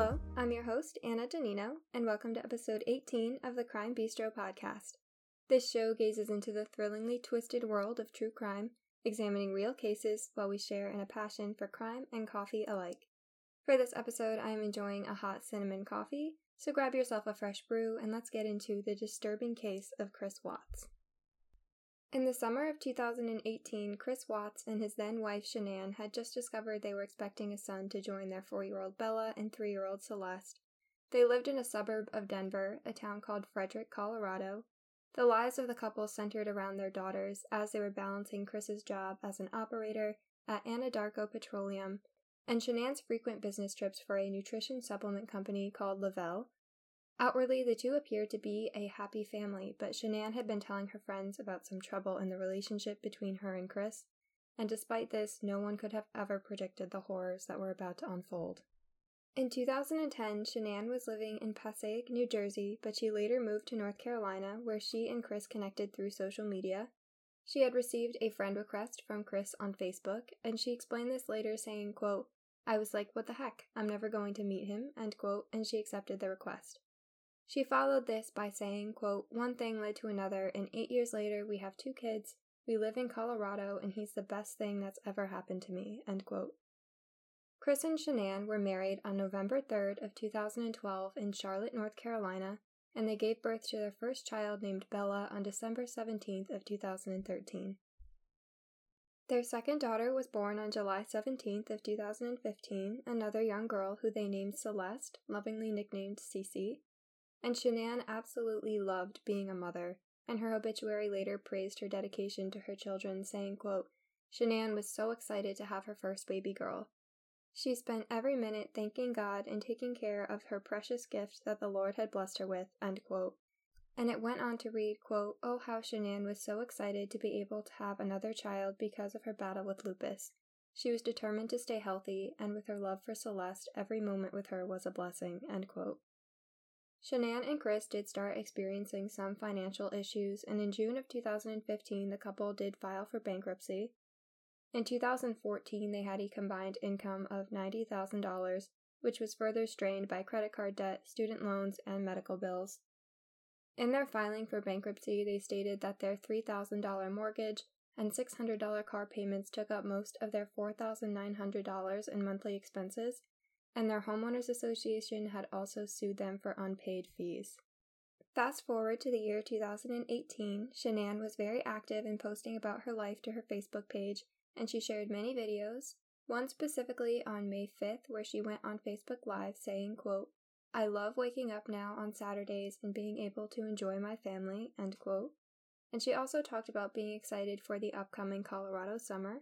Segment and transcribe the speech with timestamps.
[0.00, 4.32] Hello, I'm your host, Anna Danino, and welcome to episode 18 of the Crime Bistro
[4.32, 4.92] podcast.
[5.50, 8.70] This show gazes into the thrillingly twisted world of true crime,
[9.04, 13.08] examining real cases while we share in a passion for crime and coffee alike.
[13.66, 17.62] For this episode, I am enjoying a hot cinnamon coffee, so grab yourself a fresh
[17.68, 20.88] brew and let's get into the disturbing case of Chris Watts.
[22.12, 26.82] In the summer of 2018, Chris Watts and his then wife Shanann had just discovered
[26.82, 29.86] they were expecting a son to join their four year old Bella and three year
[29.86, 30.58] old Celeste.
[31.12, 34.64] They lived in a suburb of Denver, a town called Frederick, Colorado.
[35.14, 39.18] The lives of the couple centered around their daughters as they were balancing Chris's job
[39.22, 40.16] as an operator
[40.48, 42.00] at Anadarko Petroleum
[42.48, 46.48] and Shanann's frequent business trips for a nutrition supplement company called Le-Vel,
[47.20, 50.98] Outwardly, the two appeared to be a happy family, but Shanann had been telling her
[50.98, 54.04] friends about some trouble in the relationship between her and Chris,
[54.56, 58.10] and despite this, no one could have ever predicted the horrors that were about to
[58.10, 58.62] unfold.
[59.36, 63.98] In 2010, Shanann was living in Passaic, New Jersey, but she later moved to North
[63.98, 66.88] Carolina, where she and Chris connected through social media.
[67.44, 71.58] She had received a friend request from Chris on Facebook, and she explained this later,
[71.58, 72.28] saying, quote,
[72.66, 73.66] I was like, what the heck?
[73.76, 76.78] I'm never going to meet him, end quote, and she accepted the request.
[77.50, 81.44] She followed this by saying, quote, One thing led to another, and eight years later
[81.44, 82.36] we have two kids.
[82.64, 86.24] We live in Colorado, and he's the best thing that's ever happened to me, end
[86.24, 86.54] quote.
[87.58, 92.60] Chris and Shanann were married on November 3rd of 2012 in Charlotte, North Carolina,
[92.94, 97.78] and they gave birth to their first child named Bella on December 17th of 2013.
[99.28, 104.28] Their second daughter was born on July 17th of 2015, another young girl who they
[104.28, 106.78] named Celeste, lovingly nicknamed Cece,
[107.42, 112.60] and Shanann absolutely loved being a mother, and her obituary later praised her dedication to
[112.60, 113.88] her children, saying, quote,
[114.32, 116.88] Shanann was so excited to have her first baby girl.
[117.52, 121.68] She spent every minute thanking God and taking care of her precious gift that the
[121.68, 123.36] Lord had blessed her with, end quote.
[123.96, 127.40] And it went on to read, quote, Oh, how Shanann was so excited to be
[127.40, 130.30] able to have another child because of her battle with lupus.
[130.72, 134.46] She was determined to stay healthy, and with her love for Celeste, every moment with
[134.46, 135.98] her was a blessing, end quote.
[137.02, 142.18] Shanann and Chris did start experiencing some financial issues, and in June of 2015, the
[142.18, 143.92] couple did file for bankruptcy.
[144.72, 148.68] In 2014, they had a combined income of $90,000,
[149.00, 152.80] which was further strained by credit card debt, student loans, and medical bills.
[153.76, 157.64] In their filing for bankruptcy, they stated that their $3,000 mortgage
[157.96, 163.22] and $600 car payments took up most of their $4,900 in monthly expenses,
[163.74, 167.56] and their homeowners association had also sued them for unpaid fees.
[168.34, 173.20] Fast forward to the year 2018, Shanann was very active in posting about her life
[173.22, 174.24] to her Facebook page,
[174.56, 175.94] and she shared many videos,
[176.26, 180.28] one specifically on May 5th where she went on Facebook Live saying, quote,
[180.72, 185.00] I love waking up now on Saturdays and being able to enjoy my family, end
[185.00, 185.32] quote.
[185.92, 189.40] And she also talked about being excited for the upcoming Colorado summer,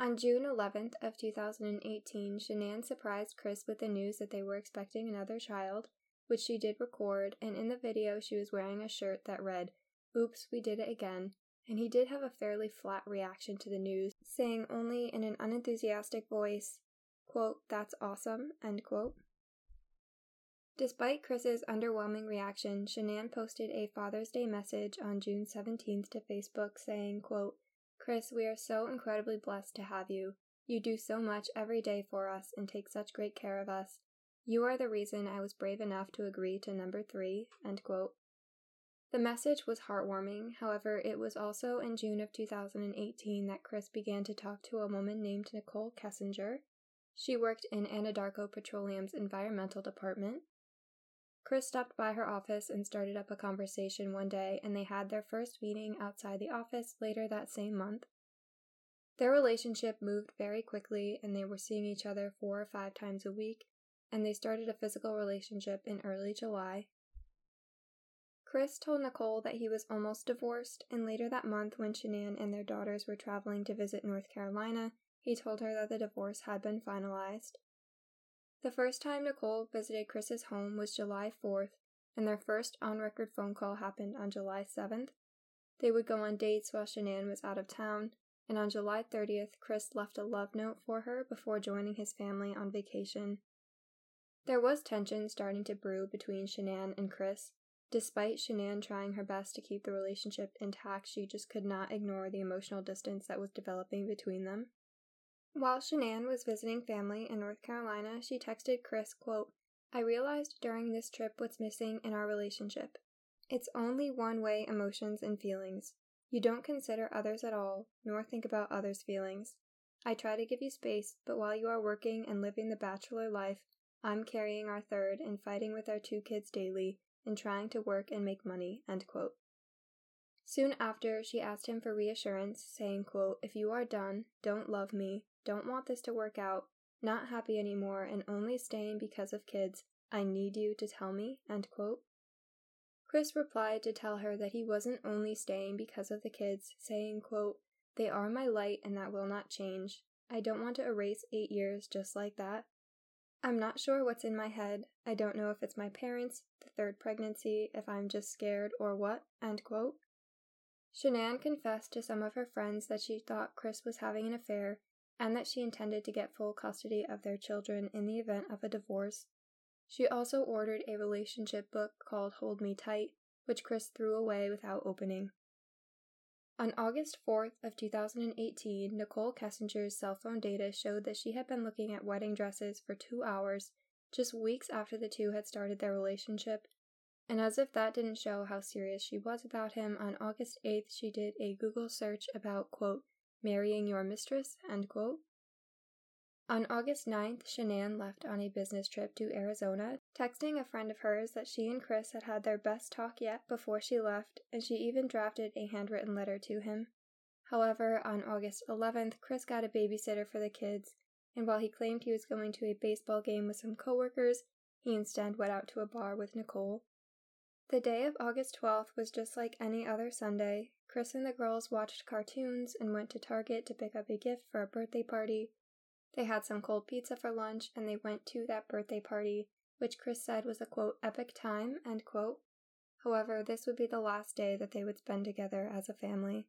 [0.00, 5.08] on June 11th of 2018, Shanann surprised Chris with the news that they were expecting
[5.08, 5.88] another child,
[6.26, 9.70] which she did record, and in the video she was wearing a shirt that read,
[10.16, 11.32] Oops, we did it again,
[11.68, 15.36] and he did have a fairly flat reaction to the news, saying only in an
[15.38, 16.78] unenthusiastic voice,
[17.26, 19.14] quote, That's awesome, end quote.
[20.76, 26.78] Despite Chris's underwhelming reaction, Shanann posted a Father's Day message on June 17th to Facebook
[26.78, 27.54] saying, quote,
[28.04, 30.34] Chris, we are so incredibly blessed to have you.
[30.66, 34.00] You do so much every day for us and take such great care of us.
[34.44, 37.48] You are the reason I was brave enough to agree to number three.
[37.64, 44.22] The message was heartwarming, however, it was also in June of 2018 that Chris began
[44.24, 46.58] to talk to a woman named Nicole Kessinger.
[47.16, 50.42] She worked in Anadarko Petroleum's environmental department,
[51.44, 55.10] Chris stopped by her office and started up a conversation one day, and they had
[55.10, 58.06] their first meeting outside the office later that same month.
[59.18, 63.26] Their relationship moved very quickly, and they were seeing each other four or five times
[63.26, 63.66] a week,
[64.10, 66.86] and they started a physical relationship in early July.
[68.44, 72.54] Chris told Nicole that he was almost divorced, and later that month, when Shanann and
[72.54, 76.62] their daughters were traveling to visit North Carolina, he told her that the divorce had
[76.62, 77.56] been finalized.
[78.64, 81.76] The first time Nicole visited Chris's home was July 4th,
[82.16, 85.10] and their first on record phone call happened on July 7th.
[85.80, 88.12] They would go on dates while Shanann was out of town,
[88.48, 92.56] and on July 30th, Chris left a love note for her before joining his family
[92.56, 93.36] on vacation.
[94.46, 97.50] There was tension starting to brew between Shanann and Chris.
[97.90, 102.30] Despite Shanann trying her best to keep the relationship intact, she just could not ignore
[102.30, 104.68] the emotional distance that was developing between them.
[105.56, 109.52] While Shanann was visiting family in North Carolina, she texted Chris, quote,
[109.92, 112.98] I realized during this trip what's missing in our relationship.
[113.48, 115.94] It's only one way emotions and feelings.
[116.28, 119.54] You don't consider others at all, nor think about others' feelings.
[120.04, 123.30] I try to give you space, but while you are working and living the bachelor
[123.30, 123.60] life,
[124.02, 128.10] I'm carrying our third and fighting with our two kids daily and trying to work
[128.10, 128.82] and make money.
[128.88, 129.34] End quote.
[130.44, 134.92] Soon after, she asked him for reassurance, saying, quote, If you are done, don't love
[134.92, 136.66] me, don't want this to work out,
[137.00, 141.38] not happy anymore, and only staying because of kids, I need you to tell me,
[141.48, 142.00] end quote.
[143.08, 147.20] Chris replied to tell her that he wasn't only staying because of the kids, saying,
[147.20, 147.58] quote,
[147.96, 150.02] They are my light and that will not change.
[150.30, 152.64] I don't want to erase eight years just like that.
[153.42, 154.84] I'm not sure what's in my head.
[155.06, 158.96] I don't know if it's my parents, the third pregnancy, if I'm just scared, or
[158.96, 159.22] what.
[159.42, 159.94] End quote.
[160.94, 164.78] Shanann confessed to some of her friends that she thought Chris was having an affair
[165.18, 168.62] and that she intended to get full custody of their children in the event of
[168.62, 169.26] a divorce.
[169.88, 173.10] She also ordered a relationship book called Hold Me Tight,
[173.46, 175.30] which Chris threw away without opening.
[176.58, 181.64] On August 4th of 2018, Nicole Kessinger's cell phone data showed that she had been
[181.64, 183.72] looking at wedding dresses for 2 hours
[184.12, 186.68] just weeks after the two had started their relationship.
[187.28, 190.90] And as if that didn't show how serious she was about him, on August 8th
[190.96, 193.02] she did a Google search about quote
[193.42, 195.20] marrying your mistress end quote
[196.46, 200.98] on August 9th, Shanann left on a business trip to Arizona, texting a friend of
[200.98, 204.62] hers that she and Chris had had their best talk yet before she left, and
[204.62, 206.88] she even drafted a handwritten letter to him.
[207.44, 210.96] However, on August 11th, Chris got a babysitter for the kids,
[211.34, 214.42] and while he claimed he was going to a baseball game with some coworkers,
[214.82, 216.84] he instead went out to a bar with Nicole.
[217.70, 220.70] The day of August 12th was just like any other Sunday.
[220.88, 224.42] Chris and the girls watched cartoons and went to Target to pick up a gift
[224.50, 225.50] for a birthday party,
[226.14, 229.98] they had some cold pizza for lunch and they went to that birthday party, which
[229.98, 232.38] Chris said was a quote, epic time, end quote.
[233.02, 236.46] However, this would be the last day that they would spend together as a family.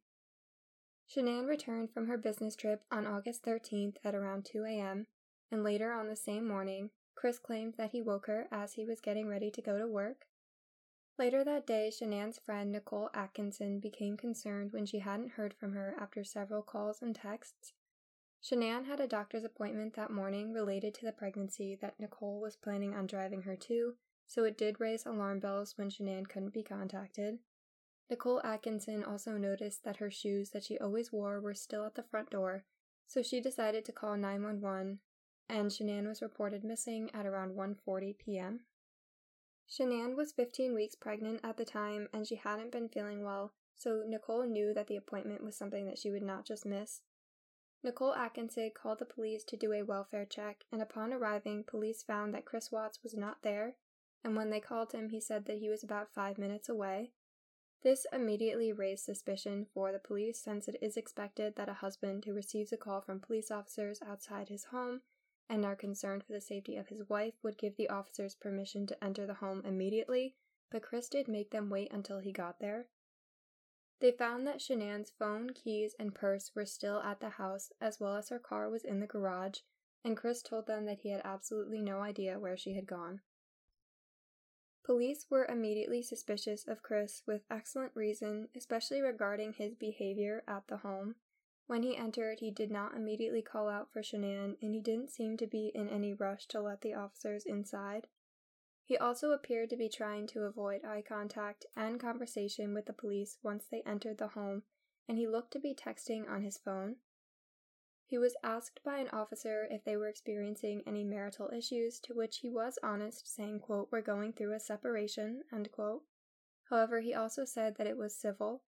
[1.08, 5.06] Shanann returned from her business trip on August 13th at around 2 a.m.,
[5.50, 9.00] and later on the same morning, Chris claimed that he woke her as he was
[9.00, 10.26] getting ready to go to work.
[11.18, 15.94] Later that day, Shanann's friend Nicole Atkinson became concerned when she hadn't heard from her
[15.98, 17.72] after several calls and texts
[18.46, 22.94] Shanann had a doctor's appointment that morning related to the pregnancy that Nicole was planning
[22.94, 23.96] on driving her to,
[24.26, 27.40] so it did raise alarm bells when Shanann couldn't be contacted.
[28.08, 32.04] Nicole Atkinson also noticed that her shoes that she always wore were still at the
[32.04, 32.64] front door,
[33.08, 35.00] so she decided to call 911,
[35.48, 38.60] and Shanann was reported missing at around 1:40 p.m.
[39.68, 44.02] Shanann was 15 weeks pregnant at the time and she hadn't been feeling well, so
[44.06, 47.02] Nicole knew that the appointment was something that she would not just miss.
[47.82, 52.34] Nicole Atkinson called the police to do a welfare check, and upon arriving, police found
[52.34, 53.76] that Chris Watts was not there,
[54.24, 57.12] and when they called him, he said that he was about five minutes away.
[57.82, 62.34] This immediately raised suspicion for the police since it is expected that a husband who
[62.34, 65.02] receives a call from police officers outside his home
[65.48, 69.04] and are concerned for the safety of his wife would give the officers permission to
[69.04, 70.34] enter the home immediately,
[70.70, 72.86] but Chris did make them wait until he got there.
[74.00, 78.16] They found that Shanann's phone, keys, and purse were still at the house, as well
[78.16, 79.60] as her car was in the garage,
[80.04, 83.20] and Chris told them that he had absolutely no idea where she had gone.
[84.84, 90.76] Police were immediately suspicious of Chris with excellent reason, especially regarding his behavior at the
[90.76, 91.16] home.
[91.66, 95.36] When he entered, he did not immediately call out for Shanann, and he didn't seem
[95.38, 98.06] to be in any rush to let the officers inside.
[98.84, 103.38] He also appeared to be trying to avoid eye contact and conversation with the police
[103.42, 104.62] once they entered the home,
[105.08, 106.96] and he looked to be texting on his phone.
[108.04, 112.38] He was asked by an officer if they were experiencing any marital issues, to which
[112.38, 116.04] he was honest, saying, quote, We're going through a separation, end quote.
[116.70, 118.62] However, he also said that it was civil.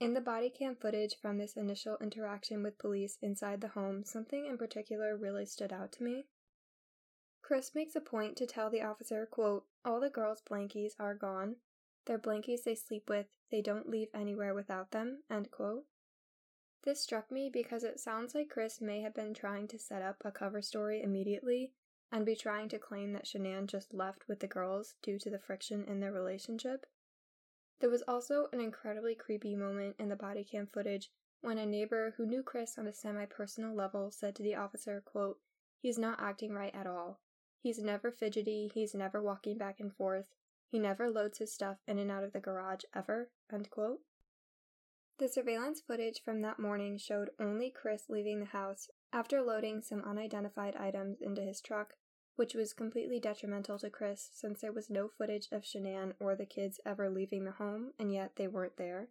[0.00, 4.46] In the body cam footage from this initial interaction with police inside the home, something
[4.46, 6.26] in particular really stood out to me.
[7.42, 11.56] Chris makes a point to tell the officer, quote, All the girls' blankies are gone.
[12.06, 15.86] Their blankies they sleep with, they don't leave anywhere without them, end quote.
[16.84, 20.22] This struck me because it sounds like Chris may have been trying to set up
[20.24, 21.72] a cover story immediately
[22.12, 25.40] and be trying to claim that Shanann just left with the girls due to the
[25.40, 26.86] friction in their relationship.
[27.80, 32.14] There was also an incredibly creepy moment in the body cam footage when a neighbor
[32.16, 35.40] who knew Chris on a semi personal level said to the officer, quote,
[35.80, 37.20] He's not acting right at all.
[37.60, 40.26] He's never fidgety, he's never walking back and forth,
[40.68, 43.30] he never loads his stuff in and out of the garage ever.
[45.18, 50.02] The surveillance footage from that morning showed only Chris leaving the house, After loading some
[50.02, 51.94] unidentified items into his truck,
[52.38, 56.46] which was completely detrimental to Chris since there was no footage of Shanann or the
[56.46, 59.08] kids ever leaving the home, and yet they weren't there.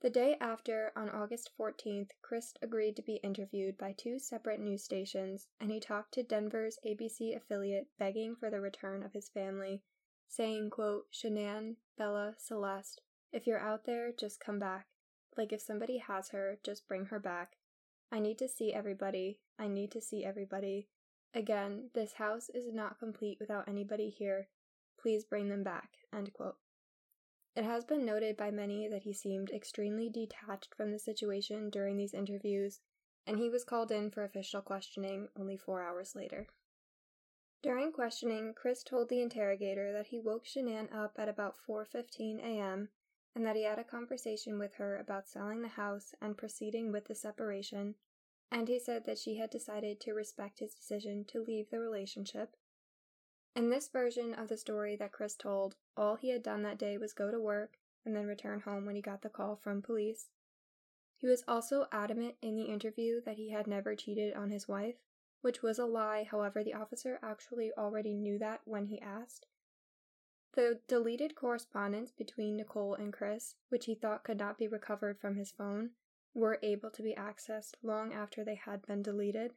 [0.00, 4.82] The day after, on August 14th, Chris agreed to be interviewed by two separate news
[4.82, 9.84] stations, and he talked to Denver's ABC affiliate begging for the return of his family,
[10.26, 13.00] saying, quote, Shanann, Bella, Celeste,
[13.32, 14.86] if you're out there, just come back.
[15.36, 17.58] Like if somebody has her, just bring her back.
[18.10, 19.38] I need to see everybody.
[19.56, 20.88] I need to see everybody.
[21.32, 24.48] Again, this house is not complete without anybody here.
[25.00, 25.98] Please bring them back.
[26.12, 31.96] It has been noted by many that he seemed extremely detached from the situation during
[31.96, 32.80] these interviews,
[33.26, 36.48] and he was called in for official questioning only four hours later.
[37.62, 42.88] During questioning, Chris told the interrogator that he woke Shanann up at about 4:15 a.m.
[43.34, 47.04] and that he had a conversation with her about selling the house and proceeding with
[47.04, 47.94] the separation,
[48.50, 52.56] and he said that she had decided to respect his decision to leave the relationship.
[53.54, 56.98] In this version of the story that Chris told, all he had done that day
[56.98, 60.30] was go to work and then return home when he got the call from police.
[61.16, 64.96] He was also adamant in the interview that he had never cheated on his wife,
[65.42, 69.46] which was a lie, however, the officer actually already knew that when he asked.
[70.54, 75.36] The deleted correspondence between Nicole and Chris, which he thought could not be recovered from
[75.36, 75.90] his phone,
[76.34, 79.54] were able to be accessed long after they had been deleted.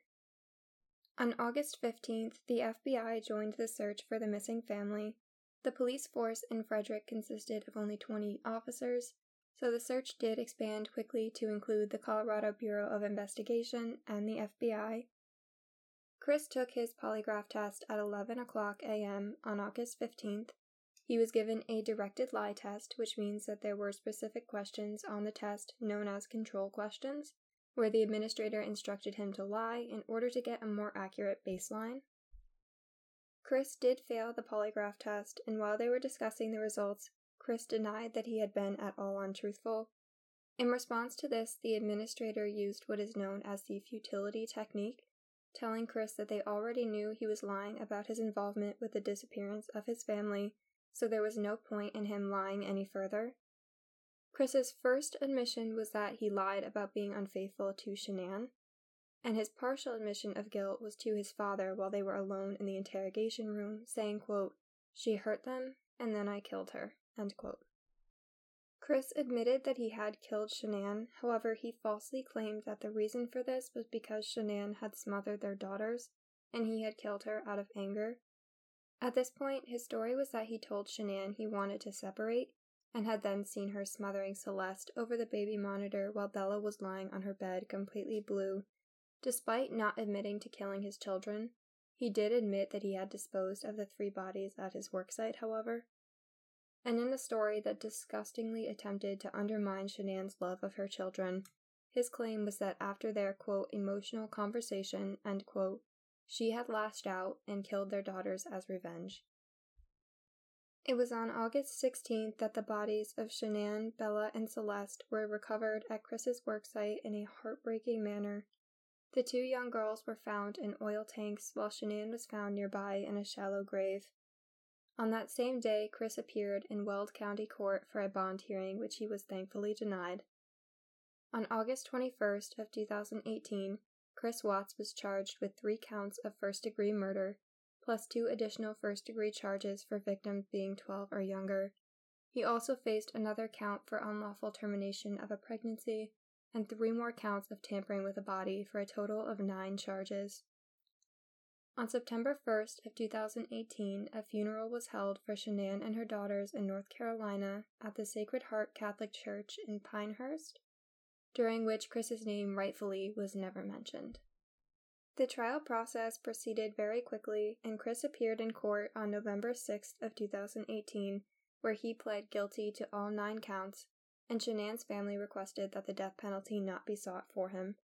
[1.18, 5.16] On August 15th, the FBI joined the search for the missing family.
[5.64, 9.14] The police force in Frederick consisted of only 20 officers,
[9.56, 14.48] so the search did expand quickly to include the Colorado Bureau of Investigation and the
[14.62, 15.06] FBI.
[16.20, 19.36] Chris took his polygraph test at 11 o'clock a.m.
[19.44, 20.50] on August 15th.
[21.06, 25.26] He was given a directed lie test, which means that there were specific questions on
[25.26, 27.34] the test known as control questions,
[27.76, 32.02] where the administrator instructed him to lie in order to get a more accurate baseline.
[33.44, 38.14] Chris did fail the polygraph test, and while they were discussing the results, Chris denied
[38.14, 39.90] that he had been at all untruthful.
[40.58, 45.04] In response to this, the administrator used what is known as the futility technique,
[45.54, 49.68] telling Chris that they already knew he was lying about his involvement with the disappearance
[49.76, 50.54] of his family,
[50.94, 53.34] so there was no point in him lying any further.
[54.32, 58.48] Chris's first admission was that he lied about being unfaithful to Shanann,
[59.24, 62.66] and his partial admission of guilt was to his father while they were alone in
[62.66, 64.56] the interrogation room, saying, quote,
[64.94, 66.96] She hurt them, and then I killed her.
[67.18, 67.60] End quote.
[68.80, 73.42] Chris admitted that he had killed Shanann, however, he falsely claimed that the reason for
[73.42, 76.10] this was because Shanann had smothered their daughters,
[76.52, 78.18] and he had killed her out of anger.
[79.04, 82.54] At this point, his story was that he told Shanann he wanted to separate,
[82.94, 87.12] and had then seen her smothering Celeste over the baby monitor while Bella was lying
[87.12, 88.64] on her bed completely blue.
[89.22, 91.50] Despite not admitting to killing his children,
[91.98, 95.86] he did admit that he had disposed of the three bodies at his worksite, however
[96.86, 101.44] and in a story that disgustingly attempted to undermine Shanann's love of her children.
[101.92, 105.82] His claim was that after their, quote, emotional conversation, end quote,
[106.28, 109.24] she had lashed out and killed their daughters as revenge.
[110.86, 115.86] It was on August 16th that the bodies of Shanann, Bella, and Celeste were recovered
[115.90, 118.46] at Chris's worksite in a heartbreaking manner.
[119.14, 123.16] The two young girls were found in oil tanks while Shanann was found nearby in
[123.16, 124.08] a shallow grave.
[125.00, 128.98] On that same day, Chris appeared in Weld County Court for a bond hearing, which
[128.98, 130.24] he was thankfully denied.
[131.34, 133.80] On August 21st of 2018,
[134.16, 137.38] Chris Watts was charged with three counts of first-degree murder,
[137.84, 141.74] plus two additional first-degree charges for victims being 12 or younger.
[142.32, 146.12] He also faced another count for unlawful termination of a pregnancy
[146.54, 150.44] and three more counts of tampering with a body for a total of nine charges.
[151.76, 156.68] On September 1st of 2018, a funeral was held for Shanann and her daughters in
[156.68, 160.60] North Carolina at the Sacred Heart Catholic Church in Pinehurst,
[161.34, 164.20] during which Chris's name rightfully was never mentioned.
[165.16, 170.16] The trial process proceeded very quickly, and Chris appeared in court on November 6th of
[170.16, 171.22] 2018,
[171.62, 173.86] where he pled guilty to all nine counts,
[174.30, 177.76] and Shanann's family requested that the death penalty not be sought for him.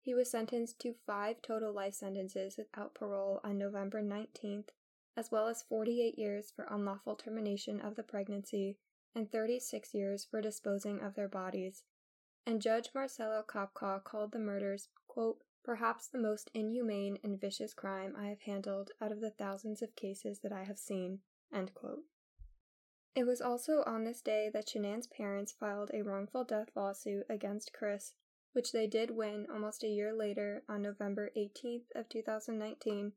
[0.00, 4.70] He was sentenced to five total life sentences without parole on November 19th,
[5.16, 8.78] as well as 48 years for unlawful termination of the pregnancy
[9.14, 11.84] and 36 years for disposing of their bodies.
[12.46, 18.14] And Judge Marcelo Kopcow called the murders, quote, perhaps the most inhumane and vicious crime
[18.18, 21.20] I have handled out of the thousands of cases that I have seen,
[21.54, 22.04] end quote.
[23.14, 27.72] It was also on this day that Shanann's parents filed a wrongful death lawsuit against
[27.72, 28.14] Chris
[28.52, 33.12] which they did win almost a year later on November 18th of 2019,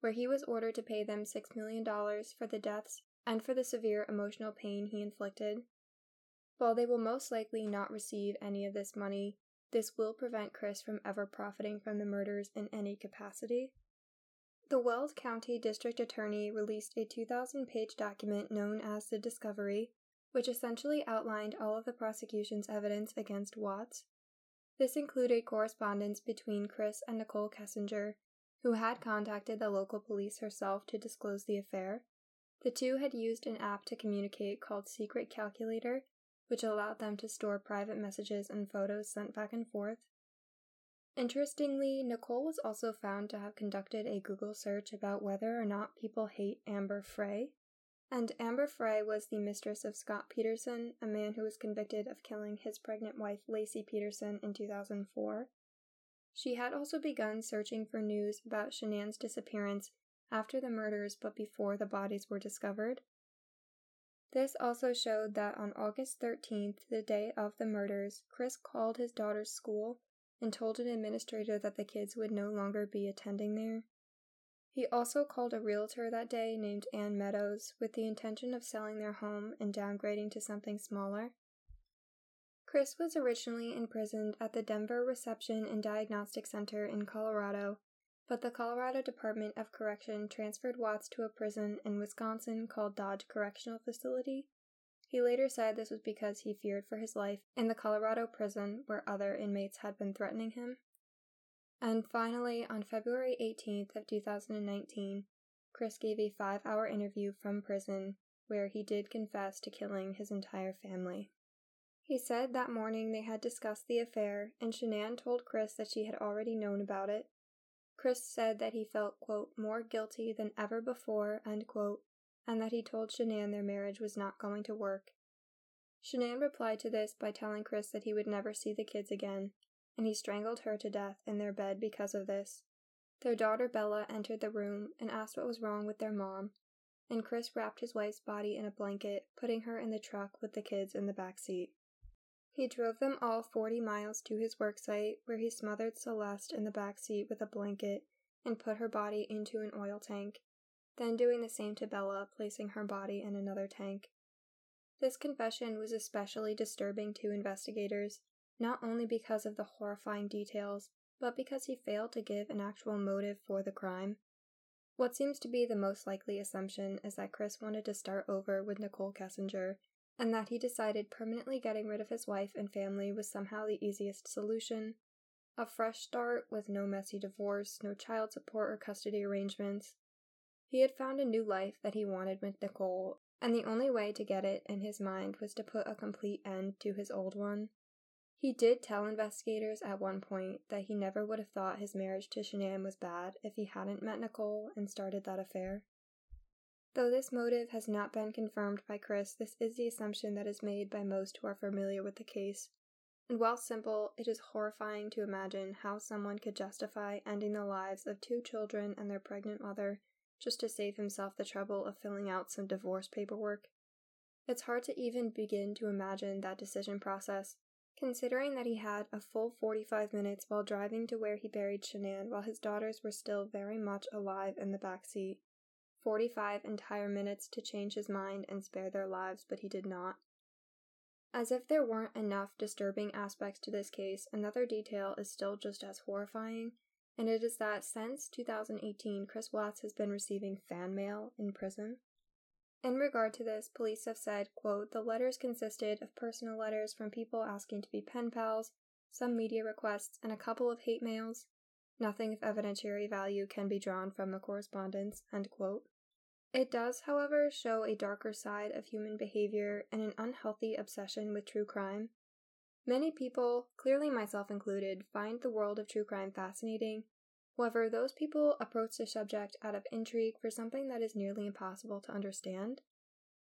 [0.00, 1.84] where he was ordered to pay them $6 million
[2.36, 5.62] for the deaths and for the severe emotional pain he inflicted.
[6.58, 9.36] While they will most likely not receive any of this money,
[9.72, 13.72] this will prevent Chris from ever profiting from the murders in any capacity.
[14.68, 19.90] The Weld County District Attorney released a 2,000 page document known as the Discovery,
[20.32, 24.04] which essentially outlined all of the prosecution's evidence against Watts.
[24.78, 28.14] This included correspondence between Chris and Nicole Kessinger,
[28.62, 32.02] who had contacted the local police herself to disclose the affair.
[32.62, 36.04] The two had used an app to communicate called Secret Calculator,
[36.52, 39.96] which allowed them to store private messages and photos sent back and forth.
[41.16, 45.96] Interestingly, Nicole was also found to have conducted a Google search about whether or not
[45.96, 47.52] people hate Amber Frey,
[48.10, 52.22] and Amber Frey was the mistress of Scott Peterson, a man who was convicted of
[52.22, 55.48] killing his pregnant wife Laci Peterson in 2004.
[56.34, 59.90] She had also begun searching for news about Shanann's disappearance
[60.30, 63.00] after the murders but before the bodies were discovered.
[64.32, 69.12] This also showed that on August 13th, the day of the murders, Chris called his
[69.12, 69.98] daughter's school
[70.40, 73.84] and told an administrator that the kids would no longer be attending there.
[74.74, 78.98] He also called a realtor that day named Ann Meadows with the intention of selling
[78.98, 81.32] their home and downgrading to something smaller.
[82.64, 87.78] Chris was originally imprisoned at the Denver Reception and Diagnostic Center in Colorado,
[88.28, 93.26] but the Colorado Department of Correction transferred Watts to a prison in Wisconsin called Dodge
[93.28, 94.46] Correctional Facility.
[95.06, 98.84] He later said this was because he feared for his life in the Colorado prison
[98.86, 100.78] where other inmates had been threatening him.
[101.82, 105.24] And finally, on February 18th of 2019,
[105.72, 108.14] Chris gave a 5-hour interview from prison
[108.46, 111.30] where he did confess to killing his entire family.
[112.02, 116.06] He said that morning they had discussed the affair, and Shanann told Chris that she
[116.06, 117.26] had already known about it.
[118.02, 122.00] Chris said that he felt, quote, more guilty than ever before, end quote,
[122.48, 125.12] and that he told Shanann their marriage was not going to work.
[126.02, 129.52] Shanann replied to this by telling Chris that he would never see the kids again,
[129.96, 132.64] and he strangled her to death in their bed because of this.
[133.20, 136.50] Their daughter Bella entered the room and asked what was wrong with their mom,
[137.08, 140.54] and Chris wrapped his wife's body in a blanket, putting her in the truck with
[140.54, 141.70] the kids in the back seat.
[142.54, 146.70] He drove them all 40 miles to his worksite, where he smothered Celeste in the
[146.70, 148.04] back seat with a blanket
[148.44, 150.40] and put her body into an oil tank,
[150.98, 154.10] then doing the same to Bella, placing her body in another tank.
[155.00, 158.20] This confession was especially disturbing to investigators,
[158.60, 162.98] not only because of the horrifying details, but because he failed to give an actual
[162.98, 164.16] motive for the crime.
[164.96, 168.62] What seems to be the most likely assumption is that Chris wanted to start over
[168.62, 169.76] with Nicole Kessinger
[170.22, 173.84] and that he decided permanently getting rid of his wife and family was somehow the
[173.84, 174.94] easiest solution.
[175.58, 179.94] A fresh start with no messy divorce, no child support or custody arrangements.
[180.68, 184.12] He had found a new life that he wanted with Nicole, and the only way
[184.12, 187.34] to get it in his mind was to put a complete end to his old
[187.34, 187.70] one.
[188.38, 192.28] He did tell investigators at one point that he never would have thought his marriage
[192.30, 195.82] to Shanann was bad if he hadn't met Nicole and started that affair.
[196.94, 200.62] Though this motive has not been confirmed by Chris, this is the assumption that is
[200.62, 202.68] made by most who are familiar with the case.
[203.30, 208.06] And while simple, it is horrifying to imagine how someone could justify ending the lives
[208.06, 210.00] of two children and their pregnant mother
[210.38, 213.68] just to save himself the trouble of filling out some divorce paperwork.
[214.46, 217.56] It's hard to even begin to imagine that decision process,
[217.96, 222.28] considering that he had a full 45 minutes while driving to where he buried Shanann
[222.28, 225.38] while his daughters were still very much alive in the back seat.
[226.02, 230.16] 45 entire minutes to change his mind and spare their lives, but he did not.
[231.34, 235.82] As if there weren't enough disturbing aspects to this case, another detail is still just
[235.82, 236.72] as horrifying,
[237.16, 241.96] and it is that since 2018, Chris Watts has been receiving fan mail in prison.
[242.84, 247.10] In regard to this, police have said, quote, the letters consisted of personal letters from
[247.10, 248.72] people asking to be pen pals,
[249.10, 251.46] some media requests, and a couple of hate mails.
[252.00, 255.84] Nothing of evidentiary value can be drawn from the correspondence, end quote.
[256.52, 261.46] It does, however, show a darker side of human behavior and an unhealthy obsession with
[261.46, 262.10] true crime.
[262.86, 267.04] Many people, clearly myself included, find the world of true crime fascinating.
[267.56, 272.00] However, those people approach the subject out of intrigue for something that is nearly impossible
[272.02, 272.82] to understand.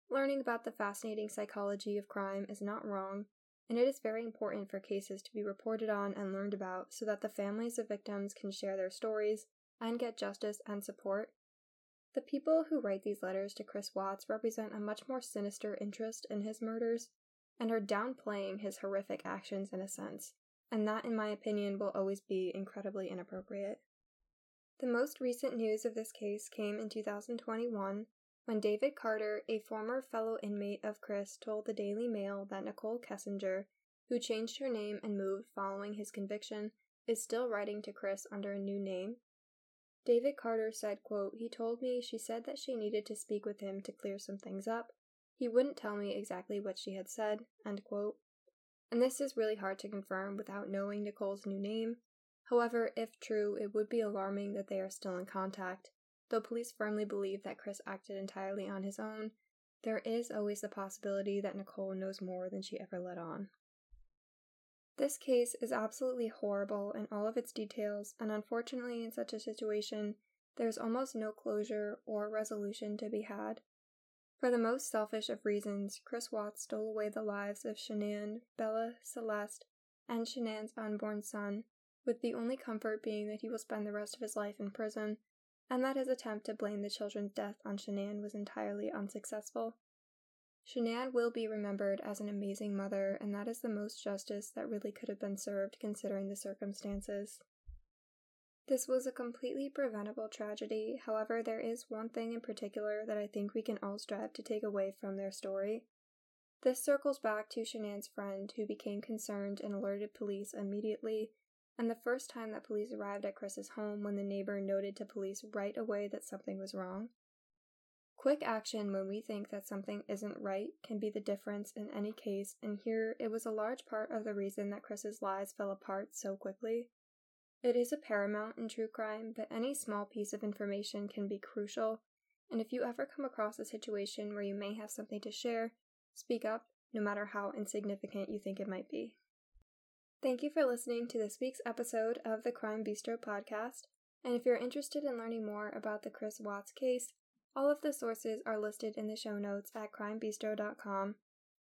[0.08, 3.26] Learning about the fascinating psychology of crime is not wrong,
[3.68, 7.04] and it is very important for cases to be reported on and learned about so
[7.04, 9.46] that the families of victims can share their stories
[9.80, 11.30] and get justice and support
[12.16, 16.26] the people who write these letters to Chris Watts represent a much more sinister interest
[16.30, 17.10] in his murders
[17.60, 20.32] and are downplaying his horrific actions in a sense,
[20.72, 23.82] and that, in my opinion, will always be incredibly inappropriate.
[24.80, 28.06] The most recent news of this case came in 2021
[28.46, 32.98] when David Carter, a former fellow inmate of Chris, told the Daily Mail that Nicole
[32.98, 33.66] Kessinger,
[34.08, 36.70] who changed her name and moved following his conviction,
[37.06, 39.16] is still writing to Chris under a new name.
[40.06, 43.58] David Carter said, quote, He told me she said that she needed to speak with
[43.58, 44.92] him to clear some things up.
[45.36, 48.16] He wouldn't tell me exactly what she had said, end quote.
[48.92, 51.96] And this is really hard to confirm without knowing Nicole's new name.
[52.44, 55.90] However, if true, it would be alarming that they are still in contact.
[56.30, 59.32] Though police firmly believe that Chris acted entirely on his own,
[59.82, 63.48] there is always the possibility that Nicole knows more than she ever let on.
[64.98, 69.40] This case is absolutely horrible in all of its details, and unfortunately, in such a
[69.40, 70.14] situation,
[70.56, 73.60] there's almost no closure or resolution to be had.
[74.40, 78.94] For the most selfish of reasons, Chris Watts stole away the lives of Shanann, Bella,
[79.02, 79.66] Celeste,
[80.08, 81.64] and Shanann's unborn son,
[82.06, 84.70] with the only comfort being that he will spend the rest of his life in
[84.70, 85.18] prison,
[85.68, 89.76] and that his attempt to blame the children's death on Shanann was entirely unsuccessful.
[90.66, 94.68] Shanann will be remembered as an amazing mother, and that is the most justice that
[94.68, 97.38] really could have been served considering the circumstances.
[98.66, 103.28] This was a completely preventable tragedy, however, there is one thing in particular that I
[103.28, 105.84] think we can all strive to take away from their story.
[106.62, 111.30] This circles back to Shanann's friend, who became concerned and alerted police immediately,
[111.78, 115.04] and the first time that police arrived at Chris's home when the neighbor noted to
[115.04, 117.10] police right away that something was wrong.
[118.26, 122.10] Quick action when we think that something isn't right can be the difference in any
[122.10, 125.70] case, and here it was a large part of the reason that Chris's lies fell
[125.70, 126.88] apart so quickly.
[127.62, 131.38] It is a paramount in true crime that any small piece of information can be
[131.38, 132.00] crucial,
[132.50, 135.74] and if you ever come across a situation where you may have something to share,
[136.12, 139.14] speak up, no matter how insignificant you think it might be.
[140.20, 143.82] Thank you for listening to this week's episode of the Crime Bistro podcast.
[144.24, 147.12] And if you're interested in learning more about the Chris Watts case,
[147.56, 151.14] all of the sources are listed in the show notes at crimebistro.com.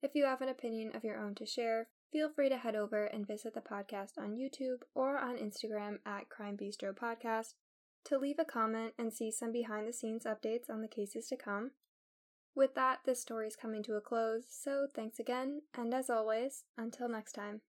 [0.03, 3.05] If you have an opinion of your own to share, feel free to head over
[3.05, 7.53] and visit the podcast on YouTube or on Instagram at Crime Bistro Podcast
[8.05, 11.37] to leave a comment and see some behind the scenes updates on the cases to
[11.37, 11.71] come.
[12.53, 16.63] With that, this story is coming to a close, so thanks again, and as always,
[16.77, 17.61] until next time.